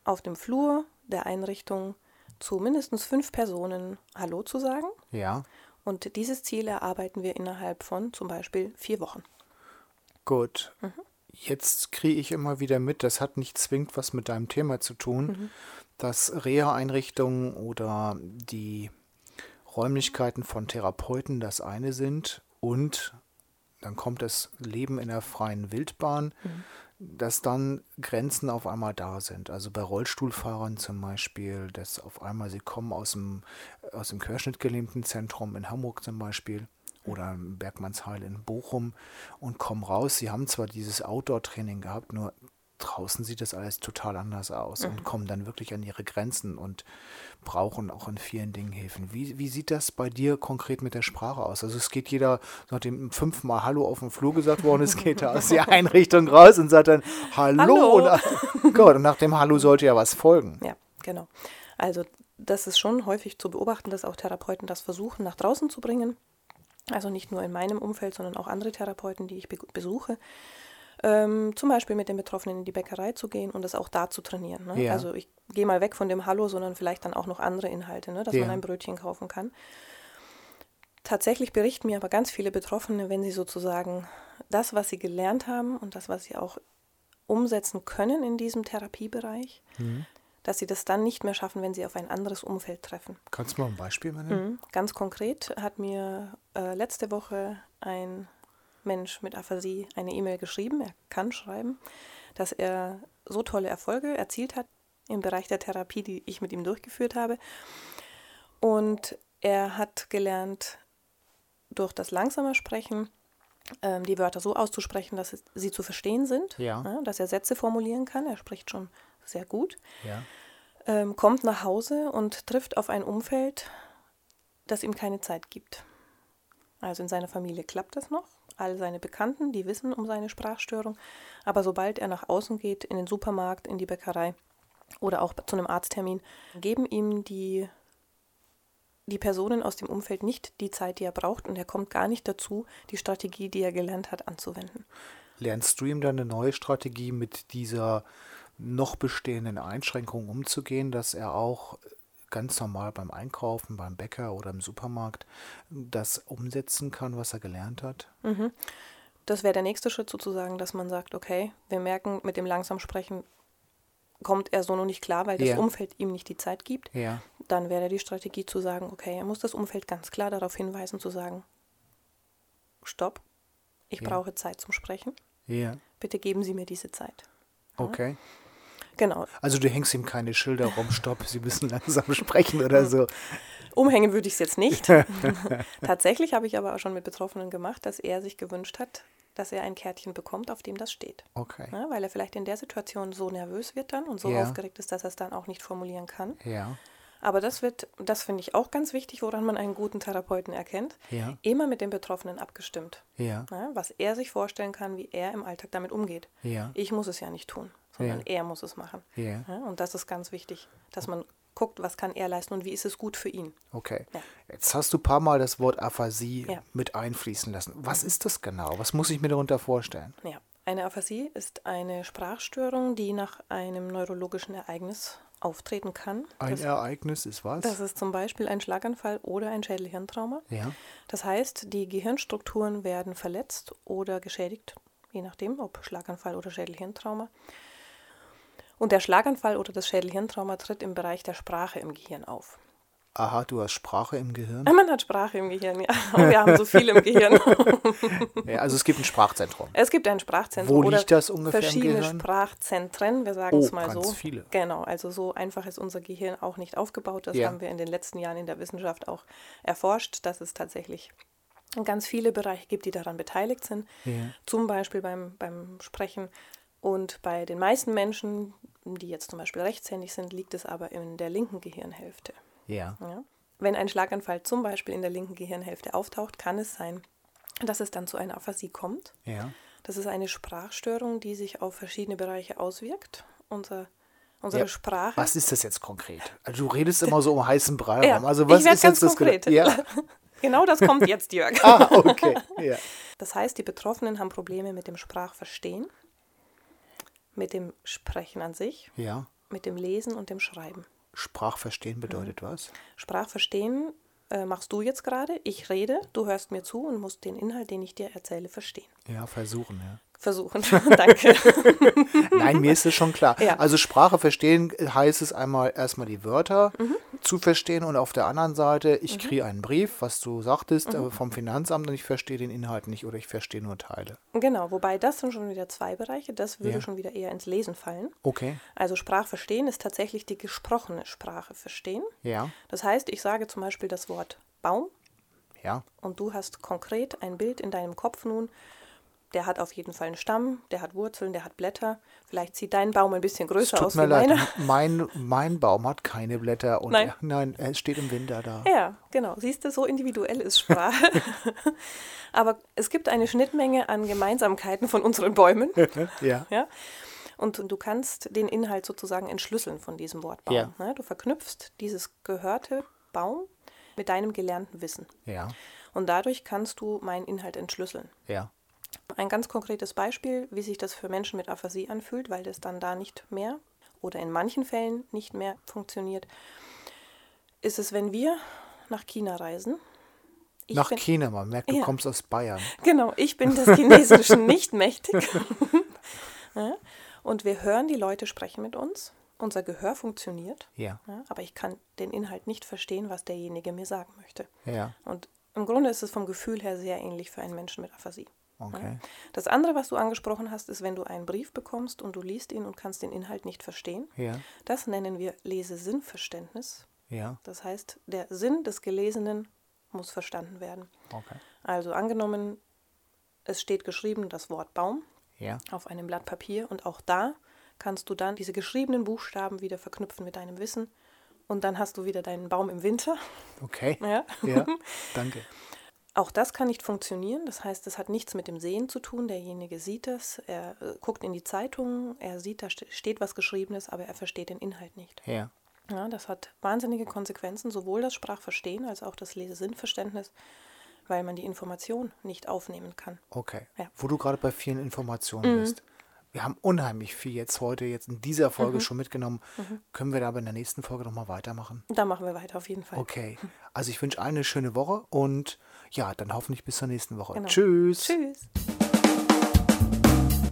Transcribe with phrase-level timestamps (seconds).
[0.04, 1.94] auf dem Flur der Einrichtung
[2.38, 4.86] zu mindestens fünf Personen Hallo zu sagen.
[5.10, 5.42] Ja.
[5.84, 9.22] Und dieses Ziel erarbeiten wir innerhalb von zum Beispiel vier Wochen.
[10.24, 10.74] Gut.
[10.80, 10.92] Mhm.
[11.32, 14.94] Jetzt kriege ich immer wieder mit, das hat nicht zwingend was mit deinem Thema zu
[14.94, 15.50] tun, mhm.
[15.98, 18.90] dass Reha-Einrichtungen oder die
[19.76, 23.14] Räumlichkeiten von Therapeuten das eine sind und
[23.80, 26.64] dann kommt das Leben in der freien Wildbahn, mhm.
[26.98, 29.50] dass dann Grenzen auf einmal da sind.
[29.50, 33.42] Also bei Rollstuhlfahrern zum Beispiel, dass auf einmal sie kommen aus dem,
[33.92, 36.66] aus dem querschnittgelähmten Zentrum in Hamburg zum Beispiel
[37.04, 38.94] oder im Bergmannsheil in Bochum
[39.38, 40.16] und kommen raus.
[40.16, 42.34] Sie haben zwar dieses Outdoor-Training gehabt, nur
[42.78, 44.90] draußen sieht das alles total anders aus mhm.
[44.90, 46.84] und kommen dann wirklich an ihre Grenzen und
[47.44, 49.12] brauchen auch in vielen Dingen Hilfen.
[49.12, 51.64] Wie, wie sieht das bei dir konkret mit der Sprache aus?
[51.64, 52.40] Also es geht jeder,
[52.70, 56.58] nachdem fünfmal Hallo auf dem Flur gesagt worden ist, geht er aus der Einrichtung raus
[56.58, 57.02] und sagt dann
[57.36, 57.60] Hallo.
[57.60, 58.18] Hallo.
[58.62, 60.60] Und, Gott, und nach dem Hallo sollte ja was folgen.
[60.64, 61.28] Ja, genau.
[61.78, 62.04] Also
[62.38, 66.16] das ist schon häufig zu beobachten, dass auch Therapeuten das versuchen, nach draußen zu bringen.
[66.92, 70.18] Also nicht nur in meinem Umfeld, sondern auch andere Therapeuten, die ich besuche
[71.02, 74.08] ähm, zum Beispiel mit den Betroffenen in die Bäckerei zu gehen und das auch da
[74.10, 74.66] zu trainieren.
[74.66, 74.84] Ne?
[74.84, 74.92] Ja.
[74.92, 78.12] Also ich gehe mal weg von dem Hallo, sondern vielleicht dann auch noch andere Inhalte,
[78.12, 78.24] ne?
[78.24, 78.42] dass ja.
[78.42, 79.52] man ein Brötchen kaufen kann.
[81.04, 84.08] Tatsächlich berichten mir aber ganz viele Betroffene, wenn sie sozusagen
[84.50, 86.58] das, was sie gelernt haben und das, was sie auch
[87.26, 90.06] umsetzen können in diesem Therapiebereich, mhm.
[90.42, 93.16] dass sie das dann nicht mehr schaffen, wenn sie auf ein anderes Umfeld treffen.
[93.30, 94.44] Kannst du mal ein Beispiel nennen?
[94.44, 94.58] Mhm.
[94.72, 98.28] Ganz konkret hat mir äh, letzte Woche ein
[98.86, 101.78] Mensch mit Aphasie eine E-Mail geschrieben, er kann schreiben,
[102.34, 104.66] dass er so tolle Erfolge erzielt hat
[105.08, 107.38] im Bereich der Therapie, die ich mit ihm durchgeführt habe.
[108.60, 110.78] Und er hat gelernt,
[111.70, 113.10] durch das langsame Sprechen
[113.82, 116.82] ähm, die Wörter so auszusprechen, dass sie zu verstehen sind, ja.
[116.82, 118.26] Ja, dass er Sätze formulieren kann.
[118.26, 118.88] Er spricht schon
[119.24, 119.76] sehr gut.
[120.04, 120.22] Ja.
[120.86, 123.68] Ähm, kommt nach Hause und trifft auf ein Umfeld,
[124.66, 125.84] das ihm keine Zeit gibt.
[126.80, 130.96] Also in seiner Familie klappt das noch all seine Bekannten, die wissen um seine Sprachstörung.
[131.44, 134.34] Aber sobald er nach außen geht, in den Supermarkt, in die Bäckerei
[135.00, 136.20] oder auch zu einem Arzttermin,
[136.60, 137.68] geben ihm die,
[139.06, 142.08] die Personen aus dem Umfeld nicht die Zeit, die er braucht und er kommt gar
[142.08, 144.84] nicht dazu, die Strategie, die er gelernt hat, anzuwenden.
[145.38, 148.04] Lernst du ihm dann eine neue Strategie mit dieser
[148.58, 151.78] noch bestehenden Einschränkung umzugehen, dass er auch
[152.36, 155.24] ganz normal beim Einkaufen, beim Bäcker oder im Supermarkt
[155.70, 158.08] das umsetzen kann, was er gelernt hat?
[158.22, 158.52] Mhm.
[159.24, 162.78] Das wäre der nächste Schritt sozusagen, dass man sagt, okay, wir merken, mit dem langsam
[162.78, 163.24] Sprechen
[164.22, 165.56] kommt er so noch nicht klar, weil das ja.
[165.56, 166.94] Umfeld ihm nicht die Zeit gibt.
[166.94, 167.22] Ja.
[167.48, 171.00] Dann wäre die Strategie zu sagen, okay, er muss das Umfeld ganz klar darauf hinweisen,
[171.00, 171.42] zu sagen,
[172.82, 173.22] stopp,
[173.88, 174.08] ich ja.
[174.10, 175.14] brauche Zeit zum Sprechen.
[176.00, 177.22] Bitte geben Sie mir diese Zeit.
[177.78, 178.18] Okay.
[178.96, 179.26] Genau.
[179.40, 183.06] Also du hängst ihm keine Schilder rum, stopp, Sie müssen langsam sprechen oder so.
[183.74, 184.86] Umhängen würde ich es jetzt nicht.
[185.82, 189.52] Tatsächlich habe ich aber auch schon mit Betroffenen gemacht, dass er sich gewünscht hat, dass
[189.52, 191.24] er ein Kärtchen bekommt, auf dem das steht.
[191.34, 191.68] Okay.
[191.70, 194.42] Ja, weil er vielleicht in der Situation so nervös wird dann und so ja.
[194.42, 196.38] aufgeregt ist, dass er es dann auch nicht formulieren kann.
[196.44, 196.78] Ja.
[197.20, 200.96] Aber das wird, das finde ich auch ganz wichtig, woran man einen guten Therapeuten erkennt.
[201.10, 201.36] Ja.
[201.42, 203.02] Immer mit dem Betroffenen abgestimmt.
[203.16, 203.44] Ja.
[203.50, 206.28] Ja, was er sich vorstellen kann, wie er im Alltag damit umgeht.
[206.42, 206.70] Ja.
[206.74, 208.24] Ich muss es ja nicht tun sondern ja.
[208.26, 209.02] er muss es machen.
[209.14, 209.44] Ja.
[209.46, 209.64] ja.
[209.66, 211.24] Und das ist ganz wichtig, dass man
[211.54, 213.54] guckt, was kann er leisten und wie ist es gut für ihn.
[213.72, 214.06] Okay.
[214.12, 214.20] Ja.
[214.52, 217.72] Jetzt hast du ein paar Mal das Wort Aphasie mit einfließen lassen.
[217.76, 218.08] Was mhm.
[218.08, 218.78] ist das genau?
[218.78, 220.14] Was muss ich mir darunter vorstellen?
[220.22, 226.24] Ja, eine Aphasie ist eine Sprachstörung, die nach einem neurologischen Ereignis auftreten kann.
[226.38, 227.62] Ein das, Ereignis ist was?
[227.62, 230.42] Das ist zum Beispiel ein Schlaganfall oder ein Schädelhirntrauma.
[230.50, 230.72] Ja.
[231.08, 234.74] Das heißt, die Gehirnstrukturen werden verletzt oder geschädigt,
[235.12, 237.28] je nachdem, ob Schlaganfall oder Schädelhirntrauma.
[238.78, 242.58] Und der Schlaganfall oder das Schädelhirntrauma tritt im Bereich der Sprache im Gehirn auf.
[243.18, 244.64] Aha, du hast Sprache im Gehirn.
[244.64, 245.86] Man hat Sprache im Gehirn, ja.
[246.12, 247.40] Und wir haben so viel im Gehirn.
[248.46, 249.68] ja, also es gibt ein Sprachzentrum.
[249.72, 250.84] Es gibt ein Sprachzentrum.
[250.84, 252.04] Wo liegt das ungefähr Verschiedene?
[252.04, 254.12] Sprachzentren, wir sagen Oh, es mal ganz so.
[254.12, 254.44] viele.
[254.50, 257.26] Genau, also so einfach ist unser Gehirn auch nicht aufgebaut.
[257.26, 257.48] Das Ja.
[257.48, 259.24] haben wir in den letzten Jahren in der Wissenschaft auch
[259.62, 261.10] erforscht, dass es tatsächlich
[261.84, 263.88] ganz viele Bereiche gibt, die daran beteiligt sind.
[264.04, 264.12] Ja.
[264.44, 266.28] Zum Beispiel beim, beim Sprechen.
[266.86, 271.16] Und bei den meisten Menschen, die jetzt zum Beispiel rechtshändig sind, liegt es aber in
[271.16, 272.32] der linken Gehirnhälfte.
[272.68, 272.96] Ja.
[273.00, 273.24] Ja.
[273.58, 277.02] Wenn ein Schlaganfall zum Beispiel in der linken Gehirnhälfte auftaucht, kann es sein,
[277.60, 279.14] dass es dann zu einer Aphasie kommt.
[279.24, 279.50] Ja.
[279.82, 283.24] Das ist eine Sprachstörung, die sich auf verschiedene Bereiche auswirkt.
[283.48, 283.88] Unser,
[284.40, 285.16] unsere Ja, Sprache.
[285.16, 286.22] Was ist das jetzt konkret?
[286.44, 288.26] Also du redest immer so um heißen Brei Ja, rum.
[288.26, 289.46] Also was ich ist jetzt ganz das konkret.
[289.46, 289.76] Ja.
[290.42, 291.58] Genau das kommt jetzt, Jörg.
[291.64, 292.36] Ah, okay.
[292.58, 292.76] Ja.
[293.18, 295.88] Das heißt, die Betroffenen haben Probleme mit dem Sprachverstehen,
[297.36, 299.26] mit dem Sprechen an sich, ja.
[299.50, 300.84] mit dem Lesen und dem Schreiben.
[301.14, 302.70] Sprachverstehen bedeutet was?
[302.96, 303.92] Sprachverstehen
[304.30, 305.40] äh, machst du jetzt gerade.
[305.44, 308.88] Ich rede, du hörst mir zu und musst den Inhalt, den ich dir erzähle, verstehen.
[309.06, 310.00] Ja, versuchen, ja.
[310.18, 310.62] Versuchen.
[310.96, 311.34] Danke.
[312.36, 313.40] Nein, mir ist es schon klar.
[313.40, 313.56] Ja.
[313.58, 316.96] Also Sprache verstehen heißt es einmal erstmal die Wörter Mhm.
[317.20, 321.08] zu verstehen und auf der anderen Seite, ich kriege einen Brief, was du sagtest, Mhm.
[321.08, 324.18] äh, vom Finanzamt und ich verstehe den Inhalt nicht oder ich verstehe nur Teile.
[324.32, 326.32] Genau, wobei das sind schon wieder zwei Bereiche.
[326.32, 326.80] Das würde Ja.
[326.80, 328.10] schon wieder eher ins Lesen fallen.
[328.22, 328.56] Okay.
[328.74, 332.02] Also Sprachverstehen ist tatsächlich die gesprochene Sprache verstehen.
[332.22, 332.50] Ja.
[332.68, 334.86] Das heißt, ich sage zum Beispiel das Wort Baum
[335.62, 335.82] Ja.
[336.00, 338.48] und du hast konkret ein Bild in deinem Kopf nun.
[339.36, 342.00] Der hat auf jeden Fall einen Stamm, der hat Wurzeln, der hat Blätter.
[342.24, 344.48] Vielleicht sieht dein Baum ein bisschen größer aus leid, meiner.
[344.56, 347.08] mein, mein Baum hat keine Blätter und Nein.
[347.08, 348.64] Er, nein, er steht im Winter da.
[348.66, 349.34] Ja, genau.
[349.36, 351.10] Siehst du, so individuell ist Sprache.
[352.32, 355.70] Aber es gibt eine Schnittmenge an Gemeinsamkeiten von unseren Bäumen.
[356.22, 356.46] Ja.
[356.48, 356.66] Ja?
[357.36, 360.54] Und du kannst den Inhalt sozusagen entschlüsseln von diesem Wort Baum.
[360.54, 360.72] Ja.
[360.78, 360.94] Ne?
[360.94, 363.42] Du verknüpfst dieses gehörte Baum
[363.96, 365.06] mit deinem gelernten Wissen.
[365.26, 365.48] Ja.
[365.92, 368.08] Und dadurch kannst du meinen Inhalt entschlüsseln.
[368.28, 368.50] Ja.
[369.16, 372.80] Ein ganz konkretes Beispiel, wie sich das für Menschen mit Aphasie anfühlt, weil das dann
[372.80, 373.58] da nicht mehr
[374.02, 376.26] oder in manchen Fällen nicht mehr funktioniert,
[377.62, 378.36] ist es, wenn wir
[378.88, 379.78] nach China reisen.
[380.66, 381.84] Ich Nach bin, China, man merkt, du Ja.
[381.84, 382.60] kommst aus Bayern.
[382.82, 385.14] Genau, ich bin des Chinesischen nicht mächtig.
[386.54, 386.74] ja,
[387.22, 389.12] und wir hören die Leute sprechen mit uns.
[389.38, 390.98] Unser Gehör funktioniert, Ja.
[391.06, 394.48] ja, aber ich kann den Inhalt nicht verstehen, was derjenige mir sagen möchte.
[394.64, 394.94] Ja.
[395.04, 398.26] Und im Grunde ist es vom Gefühl her sehr ähnlich für einen Menschen mit Aphasie.
[398.58, 398.98] Okay.
[399.32, 402.52] Das andere, was du angesprochen hast, ist, wenn du einen Brief bekommst und du liest
[402.52, 404.08] ihn und kannst den Inhalt nicht verstehen.
[404.16, 404.32] Ja.
[404.64, 406.86] Das nennen wir Lesesinnverständnis.
[407.08, 407.38] Ja.
[407.44, 409.48] Das heißt, der Sinn des Gelesenen
[409.92, 410.88] muss verstanden werden.
[411.12, 411.36] Okay.
[411.62, 412.58] Also angenommen,
[413.44, 415.02] es steht geschrieben das Wort Baum
[415.38, 415.58] Ja.
[415.70, 417.34] auf einem Blatt Papier und auch da
[417.78, 420.90] kannst du dann diese geschriebenen Buchstaben wieder verknüpfen mit deinem Wissen
[421.46, 423.16] und dann hast du wieder deinen Baum im Winter.
[423.62, 423.98] Okay.
[424.02, 424.24] Ja.
[424.42, 424.66] Ja.
[425.14, 425.42] Danke.
[426.16, 427.44] Auch das kann nicht funktionieren.
[427.44, 429.28] Das heißt, es hat nichts mit dem Sehen zu tun.
[429.28, 433.34] Derjenige sieht es, er äh, guckt in die Zeitung, er sieht, da ste- steht was
[433.34, 435.20] Geschriebenes, aber er versteht den Inhalt nicht.
[435.26, 435.50] Ja.
[435.90, 440.32] Ja, das hat wahnsinnige Konsequenzen, sowohl das Sprachverstehen als auch das Lesesinnverständnis,
[441.06, 443.18] weil man die Information nicht aufnehmen kann.
[443.30, 443.66] Okay.
[443.76, 443.84] Ja.
[443.84, 443.90] Mhm.
[443.96, 445.82] Wo du gerade bei vielen Informationen bist.
[446.36, 448.52] Wir haben unheimlich viel jetzt heute, jetzt in dieser Mhm.
[448.52, 449.40] Folge schon mitgenommen.
[449.94, 451.82] Können wir da aber in der nächsten Folge nochmal weitermachen?
[451.88, 452.98] Da machen wir weiter auf jeden Fall.
[452.98, 453.38] Okay.
[453.72, 455.58] Also ich wünsche allen eine schöne Woche und
[455.92, 457.32] ja, dann hoffentlich bis zur nächsten Woche.
[457.32, 457.48] Genau.
[457.48, 458.04] Tschüss.
[458.04, 458.50] Tschüss.